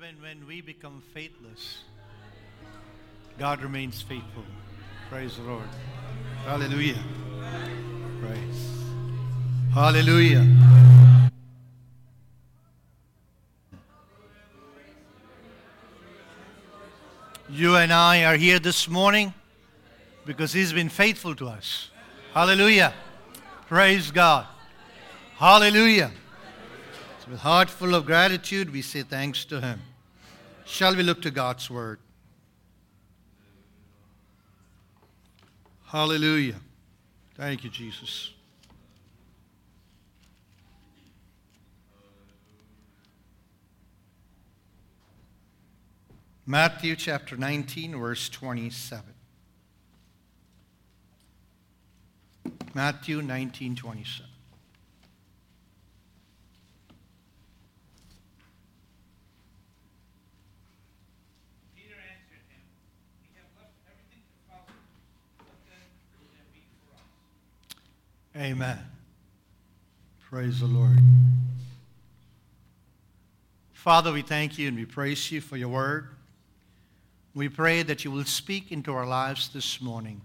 [0.00, 1.78] Even when we become faithless,
[3.36, 4.44] God remains faithful.
[5.10, 5.68] Praise the Lord.
[6.44, 7.02] Hallelujah.
[8.20, 8.84] Praise.
[9.74, 10.46] Hallelujah.
[17.50, 19.34] You and I are here this morning
[20.24, 21.90] because He's been faithful to us.
[22.34, 22.94] Hallelujah.
[23.66, 24.46] Praise God.
[25.38, 26.12] Hallelujah.
[27.24, 29.80] So with heart full of gratitude, we say thanks to Him.
[30.68, 31.98] Shall we look to God's Word?
[35.86, 36.60] Hallelujah.
[37.34, 38.32] Thank you, Jesus.
[46.50, 49.04] Matthew chapter 19, verse 27.
[52.74, 54.30] Matthew 19, 27.
[61.76, 62.64] Peter answered him,
[63.20, 65.44] We have left everything to follow you.
[65.44, 65.84] What then
[66.16, 67.04] will there be for us?
[68.38, 68.78] Amen.
[70.30, 70.96] Praise the Lord.
[73.72, 76.10] Father, we thank you and we praise you for your word.
[77.34, 80.20] We pray that you will speak into our lives this morning.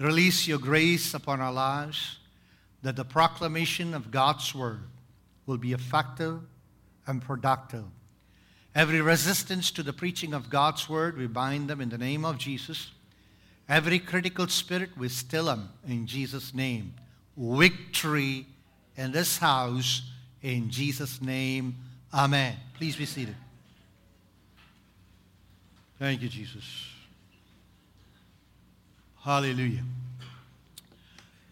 [0.00, 2.18] Release your grace upon our lives
[2.82, 4.82] that the proclamation of God's word
[5.46, 6.40] will be effective
[7.06, 7.84] and productive.
[8.74, 12.36] Every resistance to the preaching of God's word, we bind them in the name of
[12.36, 12.90] Jesus.
[13.68, 16.94] Every critical spirit, we still them in Jesus' name.
[17.36, 18.46] Victory
[18.96, 20.02] in this house
[20.42, 21.76] in Jesus' name.
[22.12, 22.56] Amen.
[22.74, 23.36] Please be seated.
[25.98, 26.64] Thank you, Jesus.
[29.20, 29.84] Hallelujah.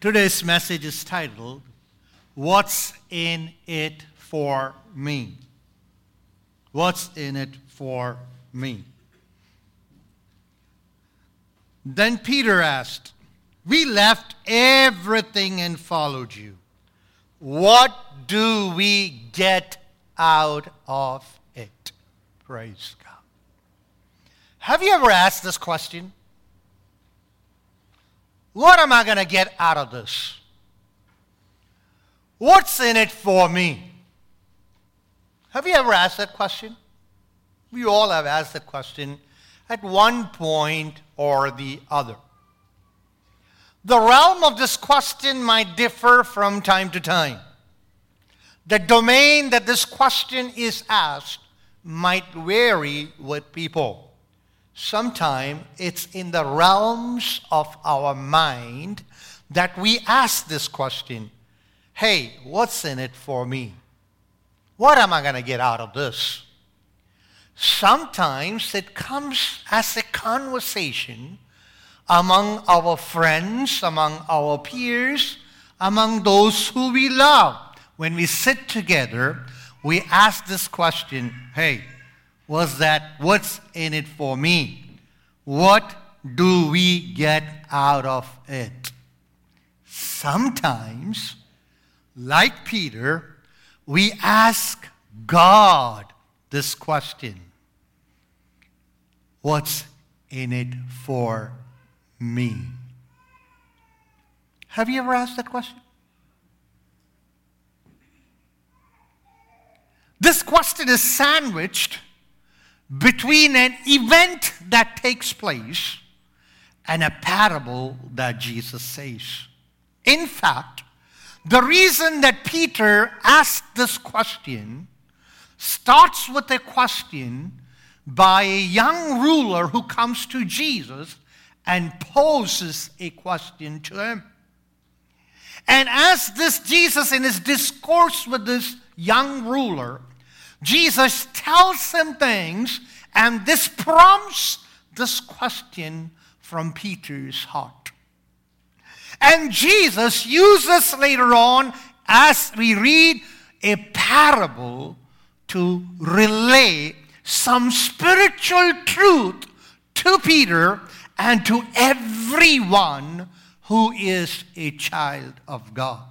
[0.01, 1.61] Today's message is titled,
[2.35, 5.37] What's in It for Me?
[6.71, 8.17] What's in it for
[8.51, 8.83] me?
[11.85, 13.13] Then Peter asked,
[13.65, 16.57] We left everything and followed you.
[17.39, 19.77] What do we get
[20.17, 21.91] out of it?
[22.45, 23.17] Praise God.
[24.59, 26.13] Have you ever asked this question?
[28.53, 30.39] What am I going to get out of this?
[32.37, 33.91] What's in it for me?
[35.49, 36.75] Have you ever asked that question?
[37.71, 39.19] We all have asked that question
[39.71, 42.17] at one point or the other.
[43.85, 47.39] The realm of this question might differ from time to time.
[48.67, 51.39] The domain that this question is asked
[51.85, 54.11] might vary with people.
[54.73, 59.03] Sometimes it's in the realms of our mind
[59.49, 61.31] that we ask this question
[61.93, 63.73] Hey, what's in it for me?
[64.75, 66.43] What am I going to get out of this?
[67.63, 71.37] Sometimes it comes as a conversation
[72.09, 75.37] among our friends, among our peers,
[75.79, 77.55] among those who we love.
[77.97, 79.45] When we sit together,
[79.83, 81.83] we ask this question Hey,
[82.47, 84.83] was that what's in it for me?
[85.43, 85.95] What
[86.33, 88.91] do we get out of it?
[89.85, 91.35] Sometimes,
[92.15, 93.35] like Peter,
[93.85, 94.87] we ask
[95.27, 96.11] God
[96.49, 97.39] this question
[99.41, 99.85] What's
[100.29, 100.73] in it
[101.05, 101.51] for
[102.19, 102.57] me?
[104.67, 105.77] Have you ever asked that question?
[110.19, 111.99] This question is sandwiched
[112.95, 115.97] between an event that takes place
[116.87, 119.47] and a parable that Jesus says.
[120.05, 120.83] In fact,
[121.45, 124.87] the reason that Peter asked this question
[125.57, 127.60] starts with a question
[128.15, 131.15] by a young ruler who comes to Jesus
[131.65, 134.23] and poses a question to him.
[135.67, 140.01] And as this Jesus, in his discourse with this young ruler,
[140.61, 142.81] Jesus tells him things,
[143.13, 144.59] and this prompts
[144.95, 147.91] this question from Peter's heart.
[149.21, 151.73] And Jesus uses later on,
[152.07, 153.21] as we read,
[153.63, 154.97] a parable
[155.49, 156.95] to relay
[157.31, 159.45] some spiritual truth
[159.95, 160.81] to Peter
[161.17, 163.29] and to everyone
[163.63, 166.03] who is a child of God.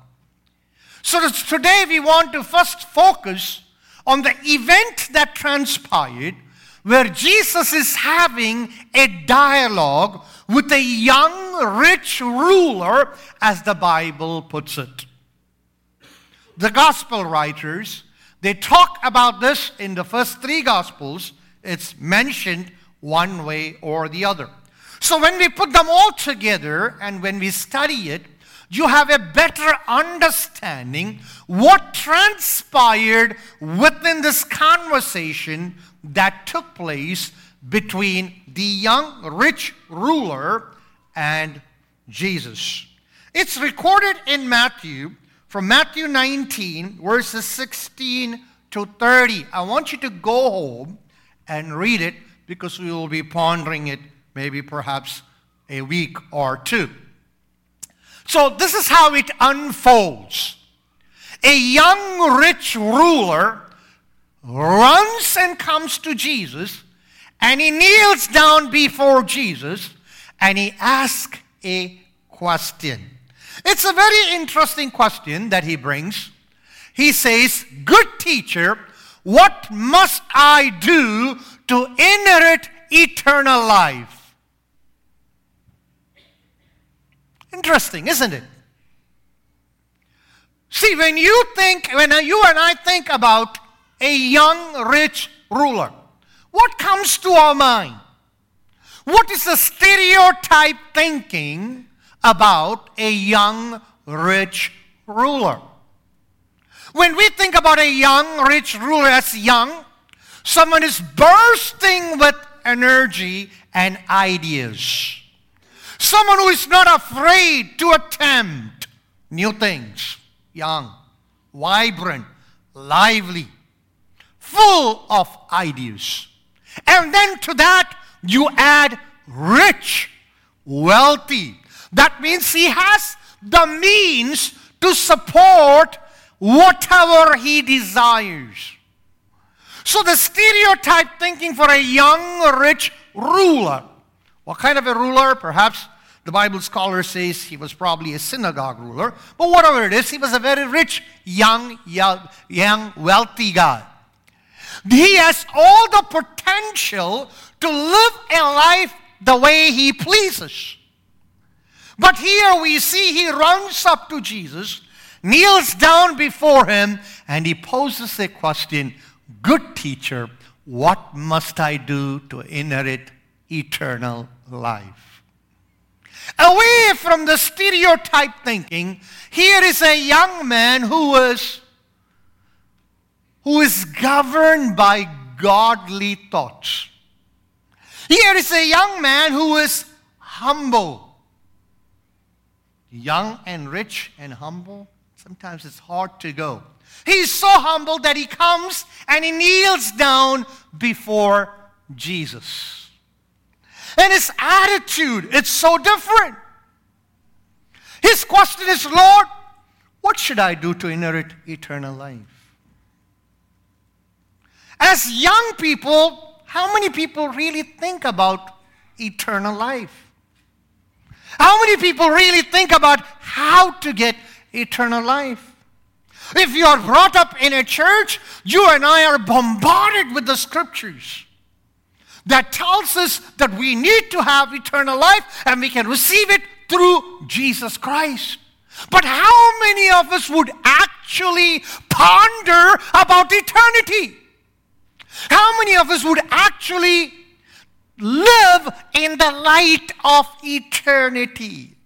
[1.03, 3.63] So today we want to first focus
[4.07, 6.37] on the event that transpired
[6.85, 14.79] where Jesus is having a dialogue with a young rich ruler, as the Bible puts
[14.79, 15.05] it.
[16.57, 18.05] The gospel writers,
[18.41, 21.33] They talk about this in the first three Gospels.
[21.63, 24.49] It's mentioned one way or the other.
[25.01, 28.23] So when we put them all together and when we study it,
[28.69, 37.33] you have a better understanding what transpired within this conversation that took place
[37.69, 40.69] between the young rich ruler
[41.17, 41.61] and
[42.09, 42.87] Jesus.
[43.35, 45.17] It's recorded in Matthew
[45.51, 49.47] from Matthew 19, verses 16 to 30.
[49.53, 50.99] I want you to go home
[51.49, 52.15] and read it
[52.47, 53.99] because we will be pondering it
[54.33, 55.23] maybe perhaps
[55.69, 56.89] a week or two.
[58.29, 60.57] So, this is how it unfolds.
[61.43, 63.63] A young rich ruler
[64.45, 66.85] runs and comes to Jesus,
[67.41, 69.91] and he kneels down before Jesus
[70.41, 73.10] and he asks a question.
[73.65, 76.31] It's a very interesting question that he brings.
[76.95, 78.79] He says, Good teacher,
[79.23, 84.35] what must I do to inherit eternal life?
[87.53, 88.45] Interesting, isn't it?
[90.71, 93.59] See, when you think, when you and I think about
[94.01, 95.93] a young rich ruler,
[96.53, 97.97] what comes to our mind?
[99.05, 101.87] What is the stereotype thinking
[102.23, 104.73] about a young rich
[105.07, 105.61] ruler?
[106.93, 109.85] When we think about a young rich ruler as young,
[110.43, 112.35] someone is bursting with
[112.65, 115.17] energy and ideas.
[115.99, 118.89] Someone who is not afraid to attempt
[119.31, 120.17] new things.
[120.53, 120.93] Young,
[121.55, 122.25] vibrant,
[122.75, 123.47] lively,
[124.39, 126.27] full of ideas.
[126.87, 130.11] And then to that, you add rich,
[130.65, 131.60] wealthy.
[131.93, 135.99] That means he has the means to support
[136.39, 138.77] whatever he desires.
[139.85, 143.85] So the stereotype thinking for a young, rich ruler.
[144.45, 145.35] What kind of a ruler?
[145.35, 145.87] Perhaps
[146.25, 149.15] the Bible scholar says he was probably a synagogue ruler.
[149.37, 153.85] But whatever it is, he was a very rich, young, young, young wealthy guy.
[154.89, 160.77] He has all the potential to live a life the way he pleases.
[162.01, 164.81] But here we see he runs up to Jesus,
[165.23, 166.99] kneels down before him,
[167.29, 168.95] and he poses a question
[169.43, 170.29] Good teacher,
[170.65, 173.13] what must I do to inherit
[173.51, 175.23] eternal life?
[176.39, 179.01] Away from the stereotype thinking,
[179.31, 181.61] here is a young man who is,
[183.45, 185.07] who is governed by
[185.37, 186.89] godly thoughts.
[188.09, 189.85] Here is a young man who is
[190.19, 191.10] humble.
[192.91, 196.63] Young and rich and humble, sometimes it's hard to go.
[197.07, 200.45] He's so humble that he comes and he kneels down
[200.77, 201.55] before
[201.95, 202.91] Jesus.
[203.97, 206.37] And his attitude, it's so different.
[208.03, 209.27] His question is, Lord,
[210.01, 212.57] what should I do to inherit eternal life?
[214.79, 218.57] As young people, how many people really think about
[218.99, 220.10] eternal life?
[221.39, 224.17] How many people really think about how to get
[224.53, 225.55] eternal life?
[226.37, 230.37] If you are brought up in a church, you and I are bombarded with the
[230.37, 231.25] scriptures
[232.27, 236.43] that tells us that we need to have eternal life and we can receive it
[236.69, 238.39] through Jesus Christ.
[238.91, 244.17] But how many of us would actually ponder about eternity?
[245.29, 247.13] How many of us would actually
[248.01, 251.77] live in the light of eternity?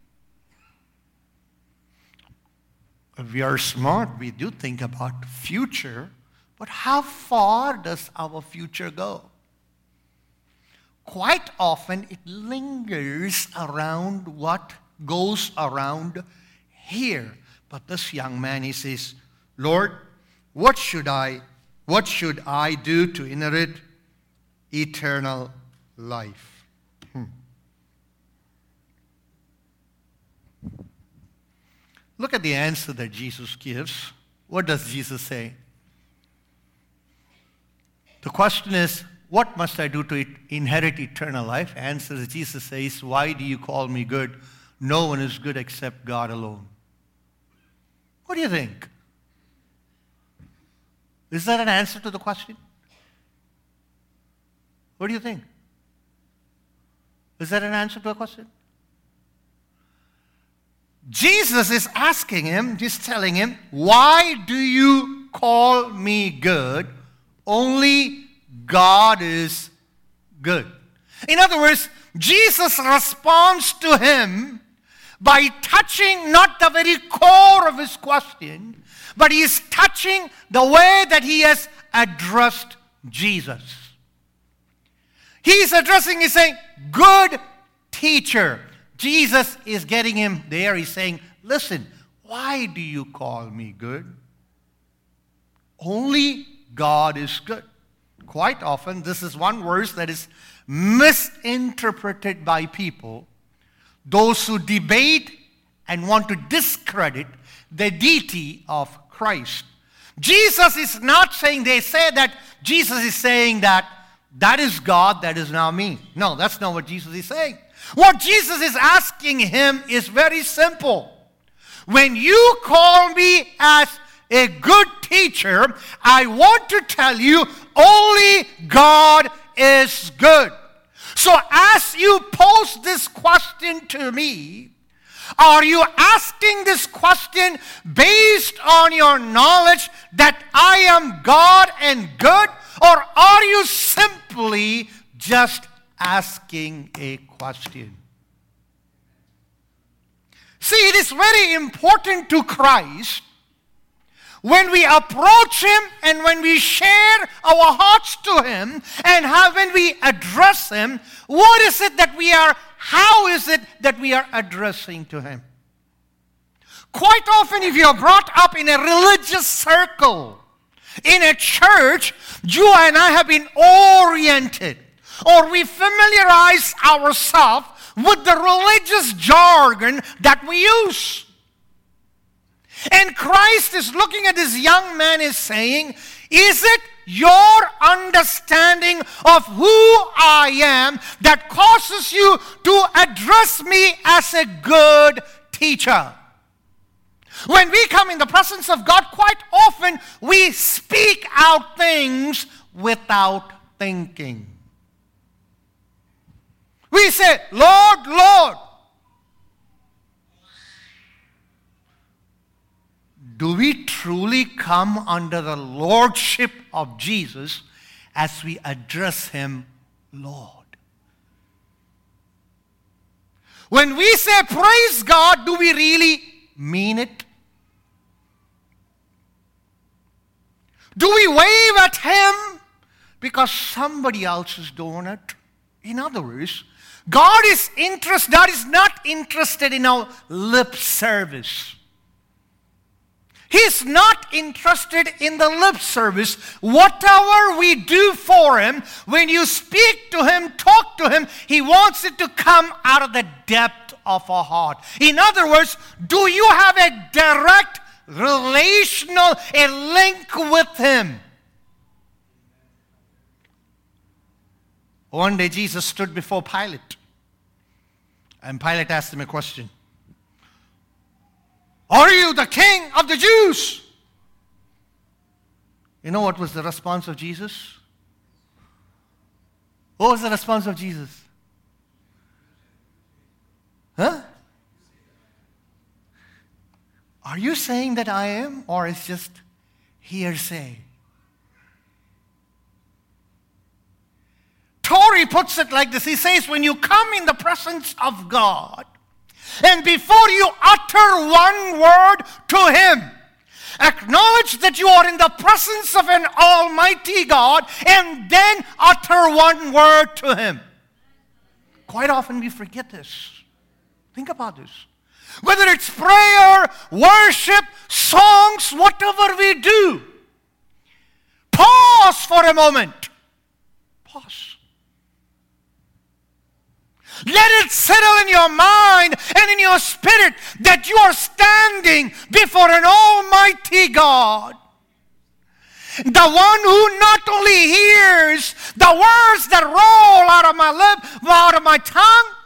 [3.33, 6.11] We are smart, we do think about future,
[6.59, 9.31] but how far does our future go?
[11.05, 14.73] Quite often it lingers around what
[15.05, 16.25] goes around
[16.71, 17.37] here.
[17.69, 19.15] But this young man, he says,
[19.57, 19.93] Lord,
[20.53, 21.43] what should I,
[21.87, 23.81] what should I do to inherit
[24.73, 25.64] eternal life?
[27.13, 27.25] Hmm.
[32.19, 34.13] Look at the answer that Jesus gives.
[34.49, 35.55] What does Jesus say?
[38.23, 41.73] The question is, what must I do to inherit eternal life?
[41.77, 44.41] Answer is Jesus says, Why do you call me good?
[44.81, 46.69] No one is good except God alone.
[48.27, 48.89] What do you think?
[51.31, 52.57] Is that an answer to the question?
[54.99, 55.43] What do you think?
[57.39, 58.47] Is that an answer to a question?
[61.11, 66.87] Jesus is asking him, just telling him, Why do you call me good?
[67.47, 68.25] Only
[68.65, 69.71] God is
[70.41, 70.67] good.
[71.29, 74.61] In other words, Jesus responds to him
[75.21, 78.83] by touching not the very core of his question,
[79.17, 82.77] but he is touching the way that he has addressed
[83.09, 83.84] Jesus.
[85.45, 86.57] He is addressing, he's saying,
[86.91, 87.39] Good
[87.91, 88.61] teacher.
[88.97, 90.75] Jesus is getting him there.
[90.75, 91.87] He's saying, Listen,
[92.23, 94.17] why do you call me good?
[95.79, 97.63] Only God is good.
[98.27, 100.29] Quite often, this is one verse that is
[100.67, 103.27] misinterpreted by people,
[104.07, 105.31] those who debate
[105.87, 107.27] and want to discredit
[107.71, 109.67] the deity of Christ.
[110.19, 113.87] Jesus is not saying, they say that Jesus is saying that
[114.39, 115.99] that is God, that is now me.
[116.15, 117.59] No, that's not what Jesus is saying.
[117.95, 121.11] What Jesus is asking him is very simple.
[121.87, 123.89] When you call me as
[124.31, 127.45] a good teacher, I want to tell you
[127.77, 130.51] only God is good.
[131.15, 134.71] So as you pose this question to me,
[135.39, 137.59] are you asking this question
[137.91, 142.49] based on your knowledge that I am God and good?
[142.83, 143.65] Or are you
[144.35, 147.97] simply just asking a question?
[150.61, 153.23] See, it is very important to Christ
[154.43, 159.73] when we approach Him and when we share our hearts to Him and how when
[159.73, 164.27] we address Him, what is it that we are, how is it that we are
[164.33, 165.43] addressing to Him?
[166.93, 170.44] Quite often, if you are brought up in a religious circle,
[171.03, 174.79] in a church, you and I have been oriented
[175.27, 181.27] or we familiarize ourselves with the religious jargon that we use.
[182.91, 185.95] And Christ is looking at this young man is saying,
[186.31, 194.35] is it your understanding of who I am that causes you to address me as
[194.35, 195.21] a good
[195.53, 196.13] teacher?
[197.47, 203.53] When we come in the presence of God, quite often we speak out things without
[203.79, 204.47] thinking.
[206.91, 208.57] We say, Lord, Lord.
[213.37, 217.63] Do we truly come under the lordship of Jesus
[218.15, 219.67] as we address him,
[220.13, 220.65] Lord?
[223.71, 226.23] When we say praise God, do we really
[226.57, 227.24] mean it?
[230.97, 232.61] Do we wave at him
[233.21, 235.35] because somebody else is doing it?
[235.83, 236.65] In other words,
[237.09, 241.77] God is interest, God is not interested in our lip service.
[243.55, 246.35] He's not interested in the lip service.
[246.61, 252.05] Whatever we do for Him, when you speak to Him, talk to Him, He wants
[252.05, 254.79] it to come out of the depth of our heart.
[255.01, 261.21] In other words, do you have a direct relational, a link with Him?
[265.15, 266.97] One day Jesus stood before Pilate,
[268.43, 269.71] and Pilate asked him a question
[271.89, 273.81] Are you the king of the Jews?
[276.03, 277.79] You know what was the response of Jesus?
[279.97, 281.23] What was the response of Jesus?
[283.97, 284.21] Huh?
[287.25, 289.31] Are you saying that I am, or it's just
[290.01, 290.79] hearsay?
[294.83, 296.05] Torrey puts it like this.
[296.05, 298.85] He says, when you come in the presence of God,
[299.65, 302.17] and before you utter one word
[302.49, 303.11] to Him,
[303.81, 309.73] acknowledge that you are in the presence of an Almighty God, and then utter one
[309.73, 310.61] word to Him.
[311.87, 313.31] Quite often we forget this.
[314.15, 314.71] Think about this.
[315.43, 320.03] Whether it's prayer, worship, songs, whatever we do,
[321.51, 323.11] pause for a moment.
[324.05, 324.57] Pause.
[327.27, 332.71] Let it settle in your mind and in your spirit that you are standing before
[332.71, 334.55] an almighty God.
[335.97, 341.55] The one who not only hears the words that roll out of my lip, out
[341.55, 342.44] of my tongue,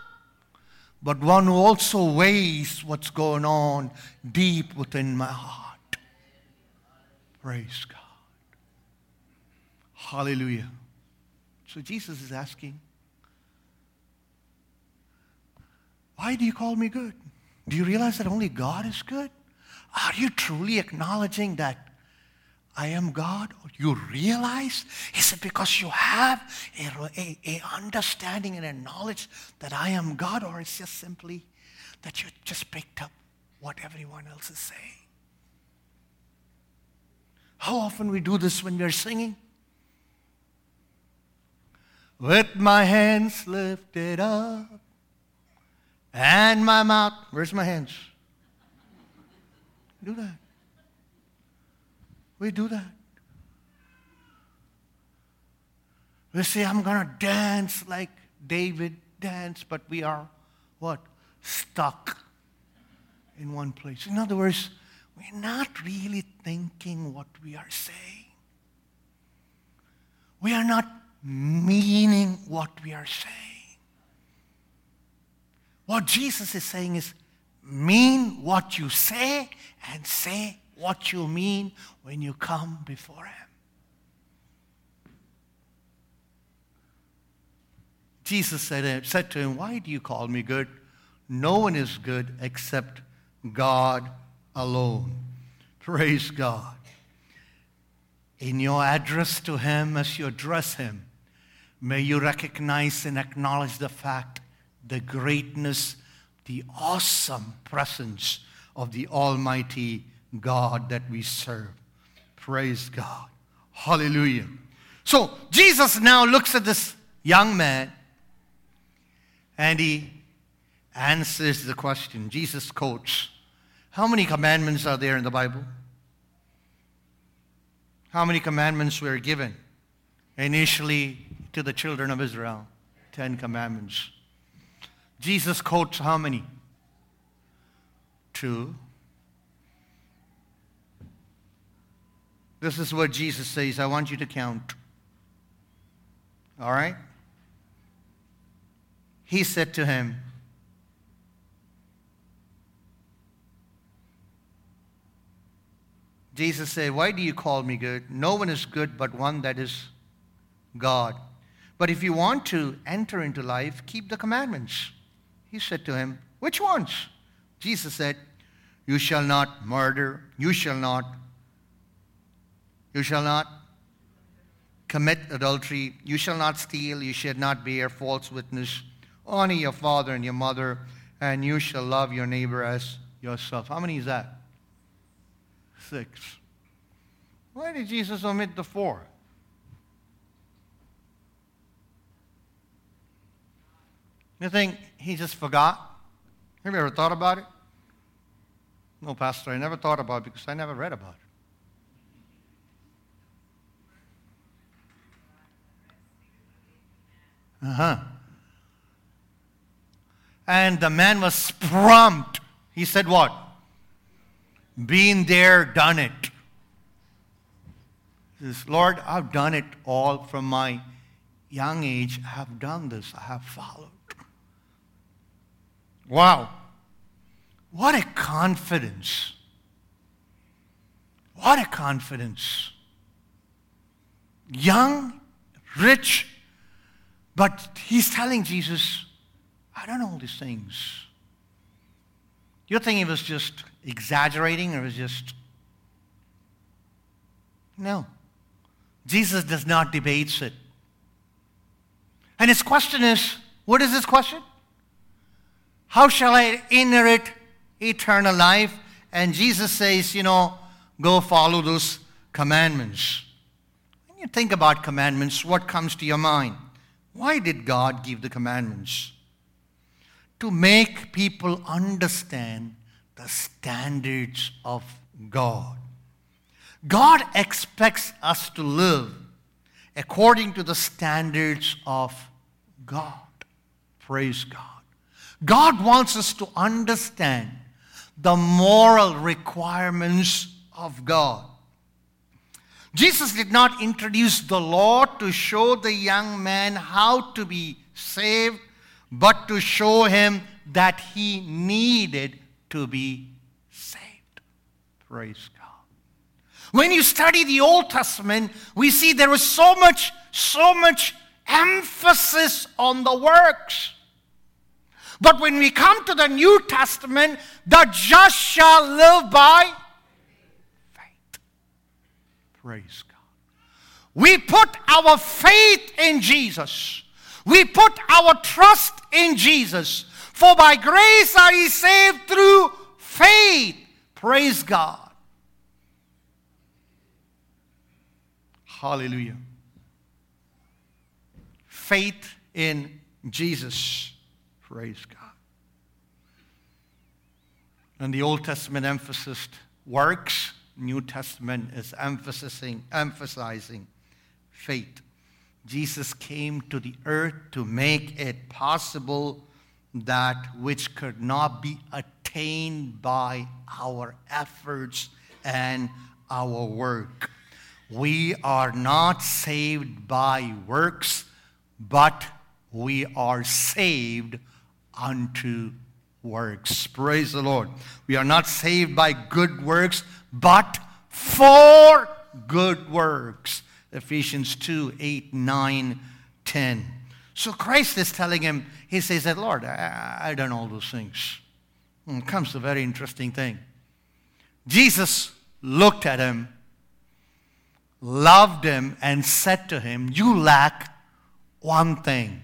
[1.09, 3.91] but one who also weighs what's going on
[4.31, 5.97] deep within my heart.
[7.43, 7.97] Praise God.
[9.95, 10.71] Hallelujah.
[11.67, 12.79] So Jesus is asking,
[16.17, 17.15] Why do you call me good?
[17.67, 19.31] Do you realize that only God is good?
[19.97, 21.88] Are you truly acknowledging that
[22.79, 23.55] I am God?
[23.77, 24.85] You realize?
[25.17, 26.41] Is it because you have
[26.79, 31.45] a, a, a understanding and a knowledge that I am God, or it's just simply
[32.03, 33.11] that you just picked up
[33.59, 34.81] what everyone else is saying?
[37.59, 39.35] How often we do this when we're singing?
[42.21, 44.67] With my hands lifted up
[46.15, 47.91] and my mouth, where's my hands?
[50.05, 50.37] Do that.
[52.39, 52.85] We do that.
[56.33, 58.11] We say, I'm going to dance like
[58.47, 60.29] David danced, but we are
[60.79, 61.01] what?
[61.43, 62.19] Stuck
[63.41, 64.07] in one place.
[64.07, 64.71] In other words,
[65.17, 68.27] we're not really thinking what we are saying.
[70.41, 70.87] We are not
[71.23, 73.35] meaning what we are saying.
[75.87, 77.15] What Jesus is saying is
[77.65, 79.49] mean what you say
[79.93, 83.49] and say what you mean when you come before Him.
[88.25, 90.69] Jesus said, said to him, Why do you call me good?
[91.31, 93.01] No one is good except
[93.55, 94.11] God
[94.55, 95.13] alone.
[95.81, 96.77] Praise God.
[98.39, 101.07] In your address to Him, as you address Him,
[101.81, 104.41] may you recognize and acknowledge the fact,
[104.87, 105.97] the greatness,
[106.45, 108.41] the awesome presence
[108.77, 110.05] of the Almighty
[110.41, 111.71] God that we serve.
[112.37, 113.29] Praise God.
[113.73, 114.47] Hallelujah.
[115.05, 117.93] So Jesus now looks at this young man
[119.57, 120.11] and he
[120.95, 122.31] answers the question.
[122.31, 123.29] Jesus quotes
[123.91, 125.65] How many commandments are there in the Bible?
[128.11, 129.55] How many commandments were given
[130.37, 131.19] initially
[131.53, 132.67] to the children of Israel?
[133.13, 134.11] Ten commandments.
[135.21, 136.45] Jesus quotes how many?
[138.33, 138.75] Two.
[142.61, 143.79] This is what Jesus says.
[143.79, 144.75] I want you to count.
[146.61, 146.97] All right?
[149.25, 150.17] He said to him,
[156.35, 158.11] Jesus said, Why do you call me good?
[158.11, 159.89] No one is good but one that is
[160.77, 161.15] God.
[161.79, 164.91] But if you want to enter into life, keep the commandments.
[165.51, 166.91] He said to him, Which ones?
[167.59, 168.17] Jesus said,
[168.87, 171.05] You shall not murder, you shall not
[172.95, 173.47] you shall not
[174.89, 175.95] commit adultery.
[176.05, 177.03] You shall not steal.
[177.03, 178.83] You shall not bear false witness.
[179.27, 180.79] Honor your father and your mother,
[181.21, 183.69] and you shall love your neighbor as yourself.
[183.69, 184.39] How many is that?
[185.89, 186.37] Six.
[187.53, 189.03] Why did Jesus omit the four?
[194.41, 195.97] You think he just forgot?
[196.65, 197.45] Have you ever thought about it?
[199.01, 201.28] No, Pastor, I never thought about it because I never read about it.
[207.69, 207.97] Uh huh.
[210.47, 212.41] And the man was prompt.
[212.75, 213.31] He said, What?
[214.87, 216.31] Been there, done it.
[218.41, 220.81] He says, Lord, I've done it all from my
[221.51, 222.21] young age.
[222.25, 223.89] I have done this, I have followed.
[226.09, 226.49] Wow.
[227.71, 229.35] What a confidence.
[231.35, 232.73] What a confidence.
[234.51, 235.21] Young,
[235.79, 236.38] rich,
[237.39, 239.07] but he's telling Jesus,
[239.77, 241.07] I don't know all these things.
[242.67, 245.35] You're thinking he was just exaggerating or was just.
[247.79, 248.05] No.
[249.07, 250.53] Jesus does not debate it.
[252.41, 254.43] And his question is what is his question?
[255.87, 257.31] How shall I inherit
[257.81, 258.75] eternal life?
[259.13, 260.55] And Jesus says, you know,
[261.01, 262.01] go follow those
[262.33, 263.23] commandments.
[264.09, 266.57] When you think about commandments, what comes to your mind?
[267.19, 269.11] Why did God give the commandments?
[270.39, 272.77] To make people understand
[273.17, 274.85] the standards of
[275.29, 275.79] God.
[276.87, 279.13] God expects us to live
[279.97, 282.15] according to the standards of
[282.87, 283.27] God.
[283.99, 284.83] Praise God.
[285.45, 287.51] God wants us to understand
[288.17, 291.45] the moral requirements of God.
[292.95, 298.59] Jesus did not introduce the law to show the young man how to be saved,
[299.13, 302.39] but to show him that he needed
[302.71, 303.29] to be
[303.71, 304.41] saved.
[305.09, 305.65] Praise God.
[306.73, 311.15] When you study the Old Testament, we see there was so much, so much
[311.47, 313.93] emphasis on the works.
[315.21, 319.73] But when we come to the New Testament, the just shall live by
[322.69, 323.17] Praise God.
[324.13, 327.03] We put our faith in Jesus.
[327.47, 330.05] We put our trust in Jesus.
[330.35, 333.75] For by grace are ye saved through faith.
[334.15, 334.99] Praise God.
[338.67, 339.39] Hallelujah.
[341.69, 343.01] Faith in
[343.31, 344.13] Jesus.
[344.61, 345.31] Praise God.
[347.99, 349.53] And the Old Testament emphasized
[349.87, 353.87] works, New Testament is emphasizing, emphasizing
[354.51, 355.01] faith.
[355.67, 359.45] Jesus came to the earth to make it possible
[359.95, 363.47] that which could not be attained by
[363.81, 365.09] our efforts
[365.45, 365.91] and
[366.31, 367.31] our work.
[367.91, 371.25] We are not saved by works,
[371.81, 372.27] but
[372.71, 374.39] we are saved
[374.95, 375.73] unto
[376.23, 376.87] works.
[376.87, 377.69] Praise the Lord.
[378.07, 382.09] We are not saved by good works, but for
[382.47, 383.63] good works.
[383.93, 386.01] Ephesians 2 8, 9,
[386.45, 386.87] 10.
[387.35, 391.39] So Christ is telling him, he says that, Lord, I, I done all those things.
[392.07, 393.59] And comes a very interesting thing.
[394.67, 396.49] Jesus looked at him,
[398.01, 400.95] loved him, and said to him, You lack
[401.61, 402.43] one thing.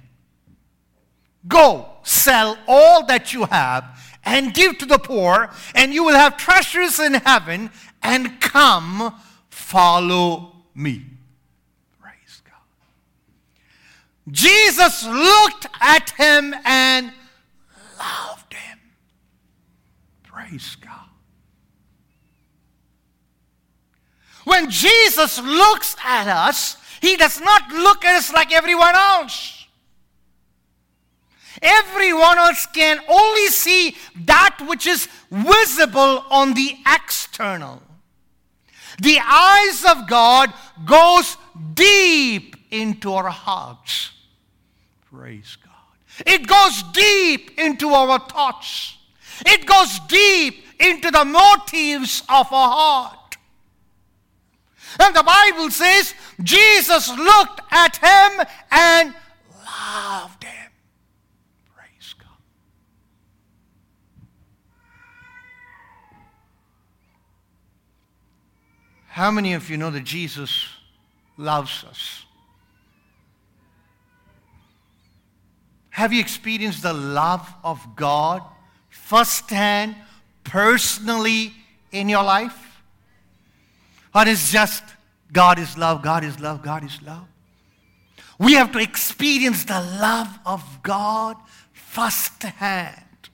[1.47, 6.37] Go, sell all that you have and give to the poor, and you will have
[6.37, 7.71] treasures in heaven,
[8.03, 9.15] and come
[9.51, 11.05] follow me.
[12.01, 12.55] Praise God.
[14.31, 17.13] Jesus looked at him and
[17.99, 18.79] loved him.
[20.23, 20.91] Praise God.
[24.45, 29.54] When Jesus looks at us, he does not look at us like everyone else.
[31.63, 37.83] Everyone else can only see that which is visible on the external.
[39.01, 40.53] The eyes of God
[40.85, 41.37] goes
[41.75, 44.13] deep into our hearts.
[45.13, 46.27] Praise God.
[46.27, 48.97] It goes deep into our thoughts.
[49.47, 53.37] It goes deep into the motives of our heart.
[55.01, 59.15] And the Bible says Jesus looked at him and
[59.65, 60.71] loved him.
[61.75, 62.29] Praise God.
[69.15, 70.67] How many of you know that Jesus
[71.37, 72.25] loves us?
[75.91, 78.43] Have you experienced the love of God
[78.91, 79.95] firsthand,
[80.43, 81.53] personally
[81.93, 82.83] in your life?
[84.13, 84.83] Or is just
[85.33, 87.29] God is love, God is love, God is love?
[88.37, 91.37] We have to experience the love of God
[91.73, 93.29] firsthand.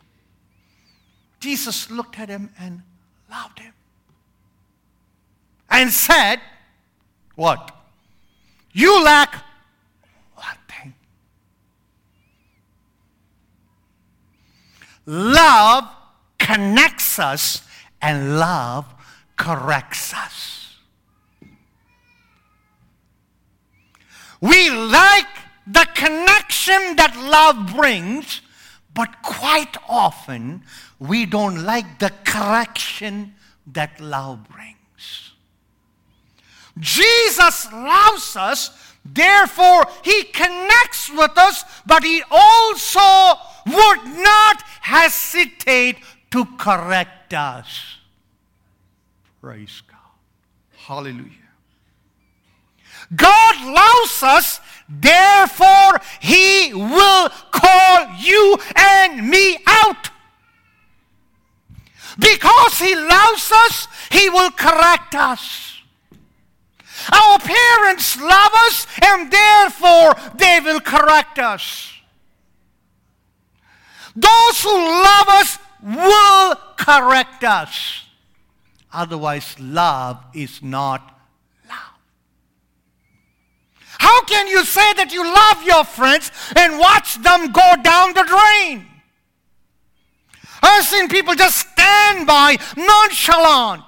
[1.41, 2.83] Jesus looked at him and
[3.31, 3.70] loved him.
[5.81, 6.43] And said,
[7.37, 7.75] What?
[8.71, 9.35] You lack
[10.35, 10.93] one thing.
[15.07, 15.85] Love
[16.39, 17.63] connects us,
[18.03, 18.85] and love
[19.39, 20.77] corrects us.
[24.43, 25.33] We like
[25.67, 28.43] the connection that love brings,
[28.93, 30.63] but quite often
[30.99, 33.33] we don't like the correction
[33.73, 34.80] that love brings.
[36.79, 38.71] Jesus loves us,
[39.05, 45.97] therefore he connects with us, but he also would not hesitate
[46.31, 47.97] to correct us.
[49.41, 49.97] Praise God.
[50.77, 51.41] Hallelujah.
[53.15, 60.11] God loves us, therefore, He will call you and me out.
[62.19, 65.80] Because He loves us, He will correct us.
[67.13, 71.93] Our parents love us, and therefore, they will correct us.
[74.17, 78.05] Those who love us will correct us.
[78.93, 81.01] Otherwise, love is not
[81.69, 81.79] love.
[83.99, 88.25] how can you say that you love your friends and watch them go down the
[88.25, 88.87] drain?
[90.63, 93.85] I've seen people just stand by nonchalant,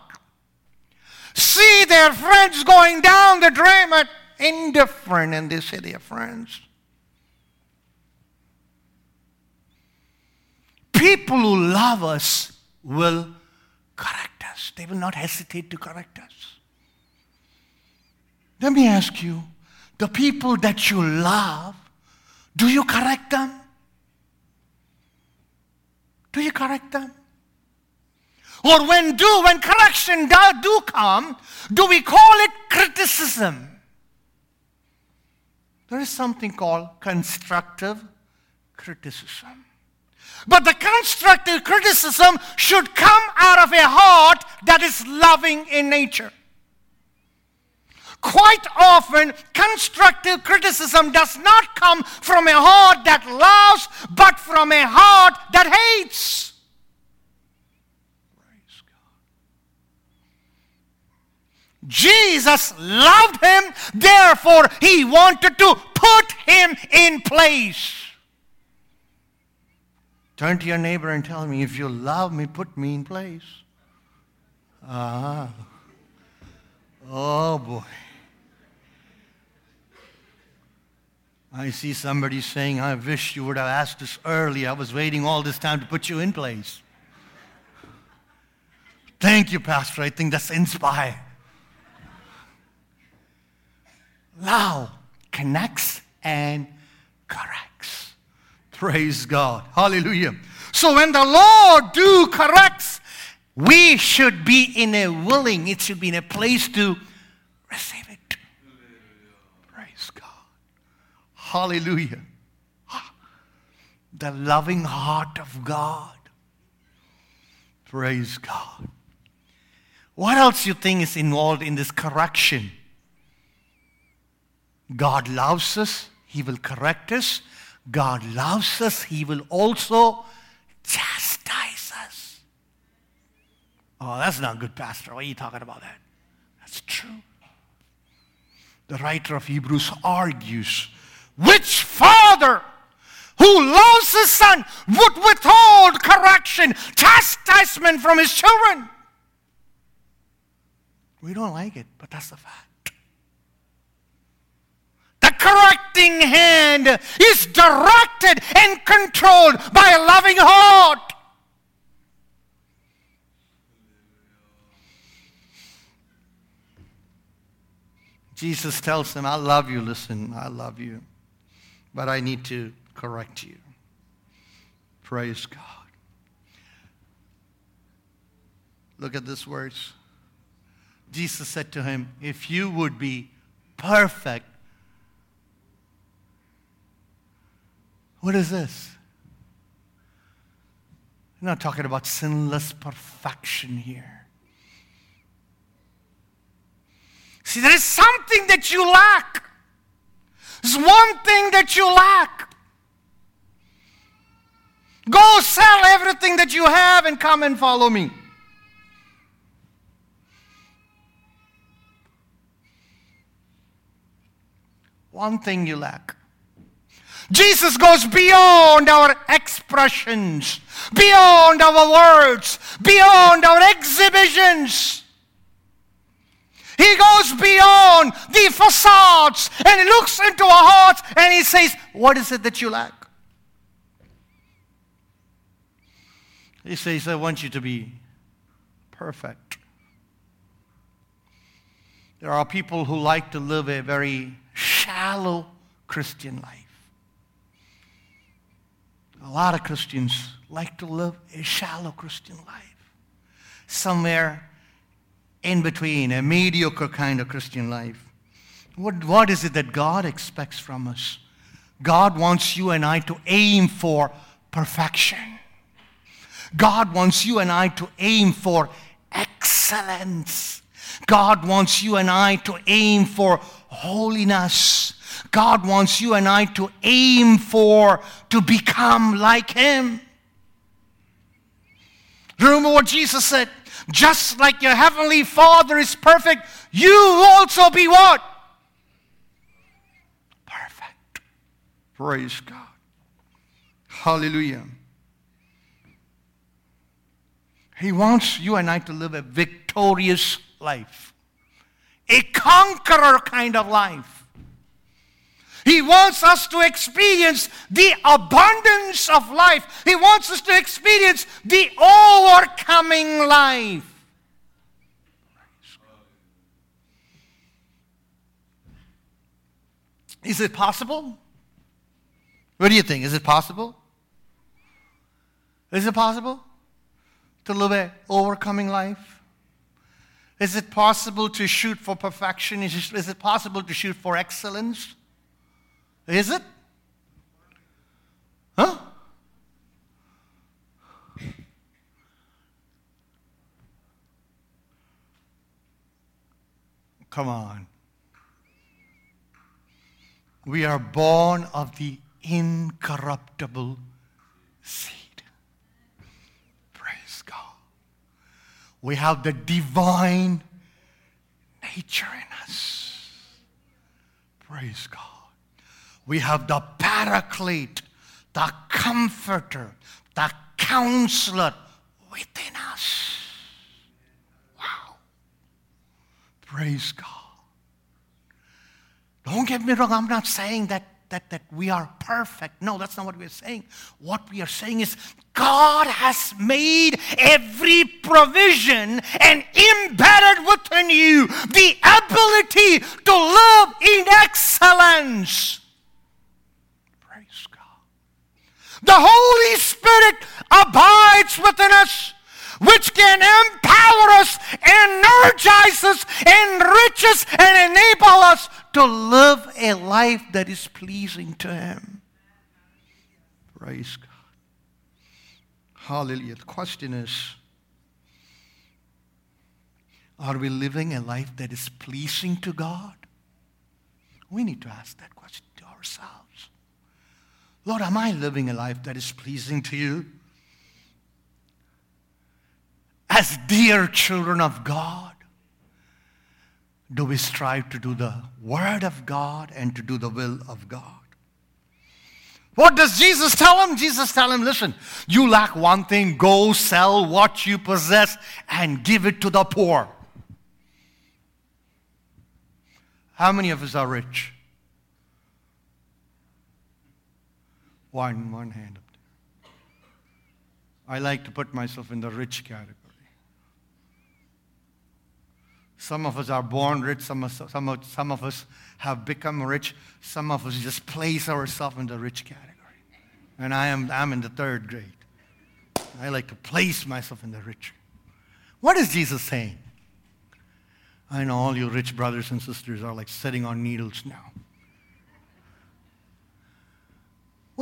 [1.34, 6.60] see their friends going down the drain, but indifferent, they say they are friends.
[10.92, 13.28] People who love us will
[13.96, 16.56] correct us, they will not hesitate to correct us.
[18.60, 19.42] Let me ask you
[19.98, 21.74] the people that you love,
[22.56, 23.60] do you correct them?
[26.32, 27.12] Do you correct them?
[28.64, 31.36] Or when do, when correction do, do come,
[31.72, 33.68] do we call it criticism.
[35.88, 38.02] There is something called constructive
[38.76, 39.64] criticism.
[40.46, 46.32] But the constructive criticism should come out of a heart that is loving in nature.
[48.20, 54.86] Quite often, constructive criticism does not come from a heart that loves, but from a
[54.86, 56.52] heart that hates.
[58.36, 59.12] Praise God.
[61.86, 63.64] Jesus loved him,
[63.94, 68.04] therefore, he wanted to put him in place.
[70.36, 73.42] Turn to your neighbor and tell me, if you love me, put me in place.
[74.86, 75.52] Ah.
[77.10, 77.82] Oh boy.
[81.54, 84.66] I see somebody saying, I wish you would have asked us early.
[84.66, 86.80] I was waiting all this time to put you in place.
[89.20, 90.02] Thank you, Pastor.
[90.02, 91.20] I think that's inspired.
[94.42, 94.90] Love
[95.30, 96.66] connects and
[97.28, 98.14] corrects.
[98.72, 99.64] Praise God.
[99.72, 100.34] Hallelujah.
[100.72, 103.00] So when the Lord do corrects,
[103.54, 106.96] we should be in a willing, it should be in a place to
[107.70, 108.36] receive it.
[109.68, 110.24] Praise God.
[111.34, 112.20] Hallelujah.
[114.18, 116.16] The loving heart of God.
[117.84, 118.88] Praise God.
[120.14, 122.72] What else you think is involved in this correction?
[124.96, 127.42] God loves us, He will correct us.
[127.90, 130.24] God loves us, He will also
[130.84, 132.40] chastise us.
[134.00, 135.12] Oh, that's not good, Pastor.
[135.14, 135.96] Why are you talking about that?
[136.60, 137.22] That's true.
[138.88, 140.88] The writer of Hebrews argues
[141.36, 142.62] which father
[143.38, 148.88] who loves his son would withhold correction, chastisement from his children?
[151.22, 152.68] We don't like it, but that's the fact.
[155.42, 156.86] Correcting hand
[157.20, 161.12] is directed and controlled by a loving heart.
[168.36, 171.00] Jesus tells them, I love you, listen, I love you,
[171.92, 173.56] but I need to correct you.
[175.02, 175.60] Praise God.
[178.98, 179.92] Look at this words.
[181.10, 183.30] Jesus said to him, If you would be
[183.76, 184.46] perfect,
[188.22, 188.96] what is this?
[191.40, 194.26] I'm not talking about sinless perfection here.
[197.42, 199.44] See, there is something that you lack.
[200.62, 202.54] There's one thing that you lack.
[205.10, 208.12] Go sell everything that you have and come and follow me.
[215.10, 216.14] One thing you lack.
[217.30, 220.60] Jesus goes beyond our expressions,
[220.94, 225.04] beyond our words, beyond our exhibitions.
[226.76, 232.16] He goes beyond the facades and he looks into our hearts and he says, What
[232.16, 232.92] is it that you lack?
[236.64, 237.92] He says, I want you to be
[238.90, 239.58] perfect.
[242.20, 245.46] There are people who like to live a very shallow
[245.88, 246.61] Christian life.
[249.24, 252.92] A lot of Christians like to live a shallow Christian life.
[253.66, 254.48] Somewhere
[255.42, 258.04] in between, a mediocre kind of Christian life.
[258.76, 261.18] What, what is it that God expects from us?
[261.82, 264.12] God wants you and I to aim for
[264.50, 265.18] perfection.
[266.56, 268.68] God wants you and I to aim for
[269.10, 270.62] excellence.
[271.06, 274.94] God wants you and I to aim for holiness.
[275.32, 280.00] God wants you and I to aim for to become like Him.
[282.38, 283.48] Remember what Jesus said?
[283.90, 288.22] Just like your heavenly Father is perfect, you also be what?
[290.46, 291.20] Perfect.
[291.94, 292.68] Praise God.
[293.88, 294.64] Hallelujah.
[297.80, 301.12] He wants you and I to live a victorious life,
[302.08, 304.24] a conqueror kind of life.
[305.64, 309.82] He wants us to experience the abundance of life.
[309.84, 313.88] He wants us to experience the overcoming life.
[320.24, 321.18] Is it possible?
[322.56, 323.04] What do you think?
[323.04, 323.76] Is it possible?
[325.72, 326.40] Is it possible
[327.44, 329.20] to live an overcoming life?
[330.38, 332.62] Is it possible to shoot for perfection?
[332.62, 334.94] Is it, possible to shoot for excellence?
[336.06, 336.42] Is it?
[338.58, 338.76] Huh?
[347.10, 347.66] Come on.
[350.44, 353.78] We are born of the incorruptible
[354.62, 355.22] seed.
[356.72, 357.54] Praise God.
[358.80, 360.42] We have the divine
[361.62, 363.08] nature in us.
[364.40, 365.11] Praise God.
[366.06, 367.82] We have the paraclete,
[368.32, 369.74] the comforter,
[370.14, 371.54] the counselor
[372.10, 373.18] within us.
[374.58, 374.96] Wow.
[376.46, 377.06] Praise God.
[379.24, 382.60] Don't get me wrong, I'm not saying that, that, that we are perfect.
[382.60, 383.64] No, that's not what we're saying.
[384.00, 384.96] What we are saying is
[385.32, 395.60] God has made every provision and embedded within you the ability to live in excellence.
[397.00, 397.62] Praise God.
[398.82, 400.16] The Holy Spirit
[400.50, 402.14] abides within us
[402.62, 410.22] which can empower us, energize us, enrich us, and enable us to live a life
[410.32, 412.02] that is pleasing to Him.
[413.58, 414.08] Praise God.
[415.74, 416.36] Hallelujah.
[416.36, 417.34] The question is
[420.18, 422.94] Are we living a life that is pleasing to God?
[424.30, 426.21] We need to ask that question to ourselves.
[427.64, 430.06] Lord, am I living a life that is pleasing to you?
[433.12, 435.12] as dear children of God,
[436.92, 440.66] do we strive to do the Word of God and to do the will of
[440.66, 441.00] God?
[442.54, 443.76] What does Jesus tell him?
[443.76, 444.74] Jesus tell him, listen,
[445.06, 448.16] you lack one thing, go sell what you possess
[448.48, 449.88] and give it to the poor.
[453.14, 454.32] How many of us are rich?
[457.92, 459.52] One, one hand up there.
[460.96, 462.74] I like to put myself in the rich category.
[465.78, 468.46] Some of us are born rich, some of, some, of, some of us
[468.78, 472.52] have become rich, some of us just place ourselves in the rich category.
[473.38, 474.92] And I am I'm in the third grade.
[476.00, 477.74] I like to place myself in the rich.
[478.60, 479.58] What is Jesus saying?
[481.10, 484.31] I know all you rich brothers and sisters are like sitting on needles now.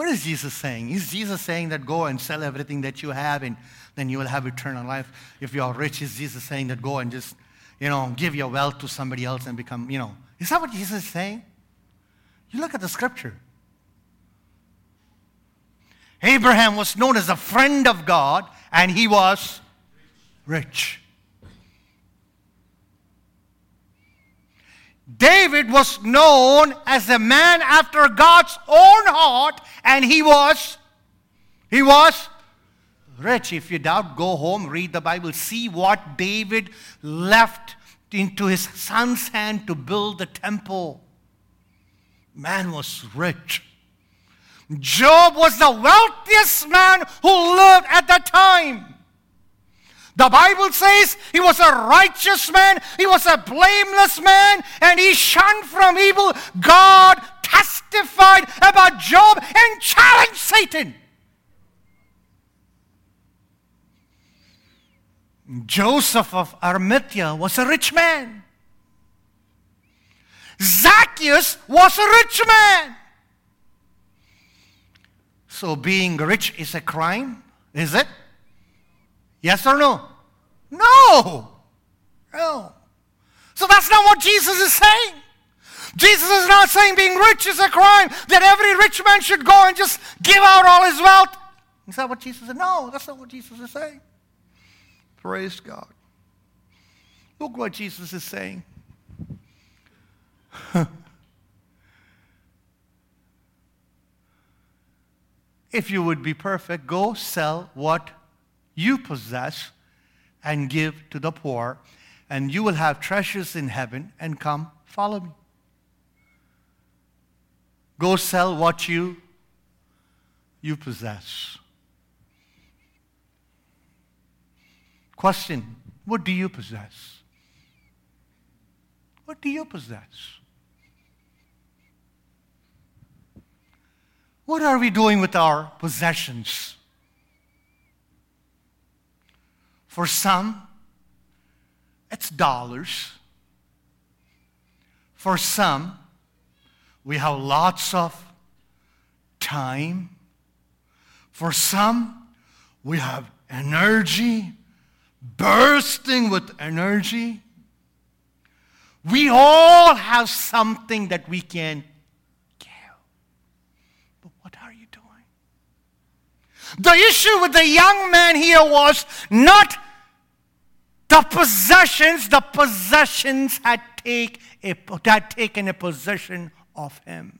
[0.00, 0.92] What is Jesus saying?
[0.92, 3.54] Is Jesus saying that go and sell everything that you have and
[3.96, 5.36] then you will have eternal life?
[5.42, 7.36] If you are rich, is Jesus saying that go and just
[7.78, 10.16] you know, give your wealth to somebody else and become, you know.
[10.38, 11.42] Is that what Jesus is saying?
[12.50, 13.34] You look at the scripture.
[16.22, 19.60] Abraham was known as a friend of God, and he was
[20.46, 20.99] rich.
[25.16, 30.78] David was known as a man after God's own heart, and he was,
[31.70, 32.28] he was
[33.18, 33.52] rich.
[33.52, 36.70] If you doubt, go home, read the Bible, see what David
[37.02, 37.76] left
[38.12, 41.00] into his son's hand to build the temple.
[42.34, 43.62] Man was rich.
[44.78, 48.89] Job was the wealthiest man who lived at that time.
[50.20, 55.14] The Bible says he was a righteous man, he was a blameless man, and he
[55.14, 56.34] shunned from evil.
[56.60, 60.94] God testified about Job and challenged Satan.
[65.64, 68.42] Joseph of Arimathea was a rich man.
[70.60, 72.94] Zacchaeus was a rich man.
[75.48, 78.06] So being rich is a crime, is it?
[79.40, 80.09] Yes or no?
[80.70, 81.48] No.
[82.32, 82.72] No.
[83.54, 85.14] So that's not what Jesus is saying.
[85.96, 89.66] Jesus is not saying being rich is a crime, that every rich man should go
[89.66, 91.36] and just give out all his wealth.
[91.88, 92.56] Is that what Jesus said?
[92.56, 94.00] No, that's not what Jesus is saying.
[95.16, 95.88] Praise God.
[97.38, 98.62] Look what Jesus is saying.
[105.72, 108.10] if you would be perfect, go sell what
[108.74, 109.70] you possess
[110.42, 111.78] and give to the poor,
[112.28, 115.30] and you will have treasures in heaven, and come follow me.
[117.98, 119.16] Go sell what you,
[120.60, 121.58] you possess.
[125.16, 125.76] Question
[126.06, 127.18] What do you possess?
[129.26, 130.40] What do you possess?
[134.46, 136.74] What are we doing with our possessions?
[140.00, 140.62] For some,
[142.10, 143.12] it's dollars.
[145.12, 145.98] For some,
[147.04, 148.14] we have lots of
[149.40, 150.08] time.
[151.32, 152.28] For some,
[152.82, 154.54] we have energy,
[155.36, 157.42] bursting with energy.
[159.04, 161.84] We all have something that we can
[162.58, 162.70] give.
[164.22, 165.24] But what are you doing?
[166.78, 169.76] The issue with the young man here was not
[171.10, 177.38] the possessions, the possessions had, take a, had taken a possession of him.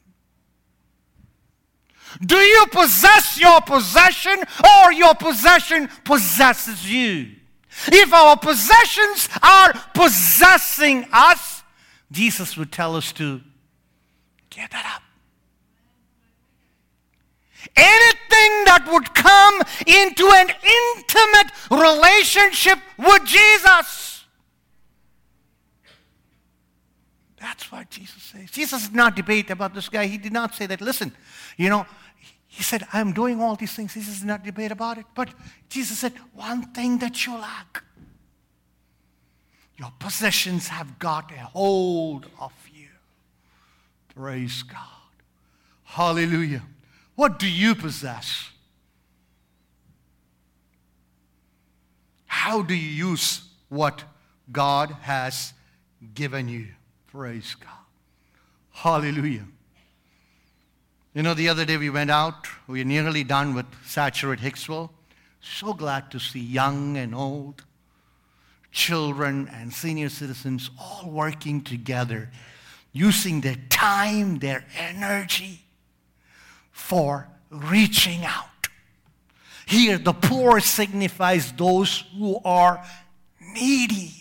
[2.21, 7.31] Do you possess your possession or your possession possesses you?
[7.87, 11.63] If our possessions are possessing us,
[12.11, 13.41] Jesus would tell us to
[14.51, 15.03] get that up.
[17.77, 20.49] Anything that would come into an
[20.97, 24.25] intimate relationship with Jesus.
[27.41, 28.51] That's what Jesus says.
[28.51, 30.07] Jesus did not debate about this guy.
[30.07, 31.13] He did not say that, listen,
[31.57, 31.87] you know,
[32.47, 33.95] he said, I'm doing all these things.
[33.95, 35.07] Jesus did not debate about it.
[35.15, 35.31] But
[35.69, 37.85] Jesus said, one thing that you lack.
[39.77, 42.89] Your possessions have got a hold of you.
[44.15, 44.77] Praise God.
[45.85, 46.63] Hallelujah.
[47.21, 48.49] What do you possess?
[52.25, 54.05] How do you use what
[54.51, 55.53] God has
[56.15, 56.69] given you?
[57.09, 57.85] Praise God.
[58.71, 59.45] Hallelujah.
[61.13, 62.47] You know, the other day we went out.
[62.67, 64.89] We are nearly done with Saturate Hicksville.
[65.43, 67.65] So glad to see young and old,
[68.73, 72.31] children and senior citizens all working together,
[72.95, 75.67] using their time, their energy
[76.81, 78.47] for reaching out.
[79.67, 82.85] Here, the poor signifies those who are
[83.55, 84.13] needy.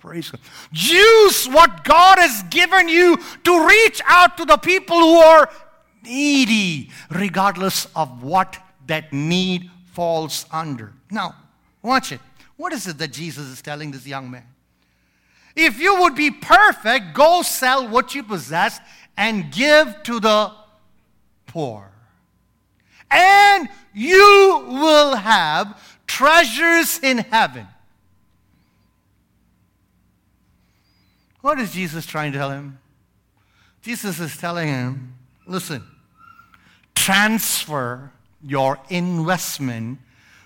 [0.00, 0.40] Praise God.
[0.72, 5.48] Use what God has given you to reach out to the people who are
[6.02, 10.92] needy, regardless of what that need falls under.
[11.10, 11.36] Now,
[11.80, 12.20] watch it.
[12.56, 14.44] What is it that Jesus is telling this young man?
[15.56, 18.80] If you would be perfect, go sell what you possess
[19.16, 20.61] and give to the
[21.52, 21.92] poor.
[23.10, 27.66] And you will have treasures in heaven.
[31.42, 32.78] What is Jesus trying to tell him?
[33.82, 35.14] Jesus is telling him,
[35.46, 35.82] listen,
[36.94, 39.98] transfer your investment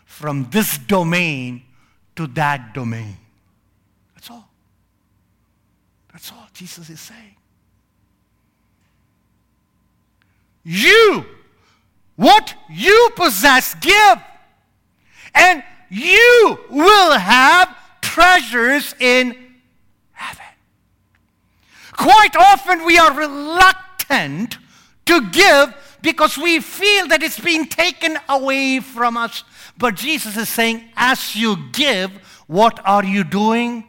[0.06, 1.62] from this domain
[2.16, 3.16] to that domain.
[4.14, 4.48] That's all.
[6.12, 7.35] That's all Jesus is saying.
[10.68, 11.24] You,
[12.16, 14.18] what you possess, give.
[15.32, 19.36] And you will have treasures in
[20.10, 20.44] heaven.
[21.92, 24.58] Quite often we are reluctant
[25.04, 29.44] to give because we feel that it's being taken away from us.
[29.78, 32.10] But Jesus is saying, as you give,
[32.48, 33.84] what are you doing?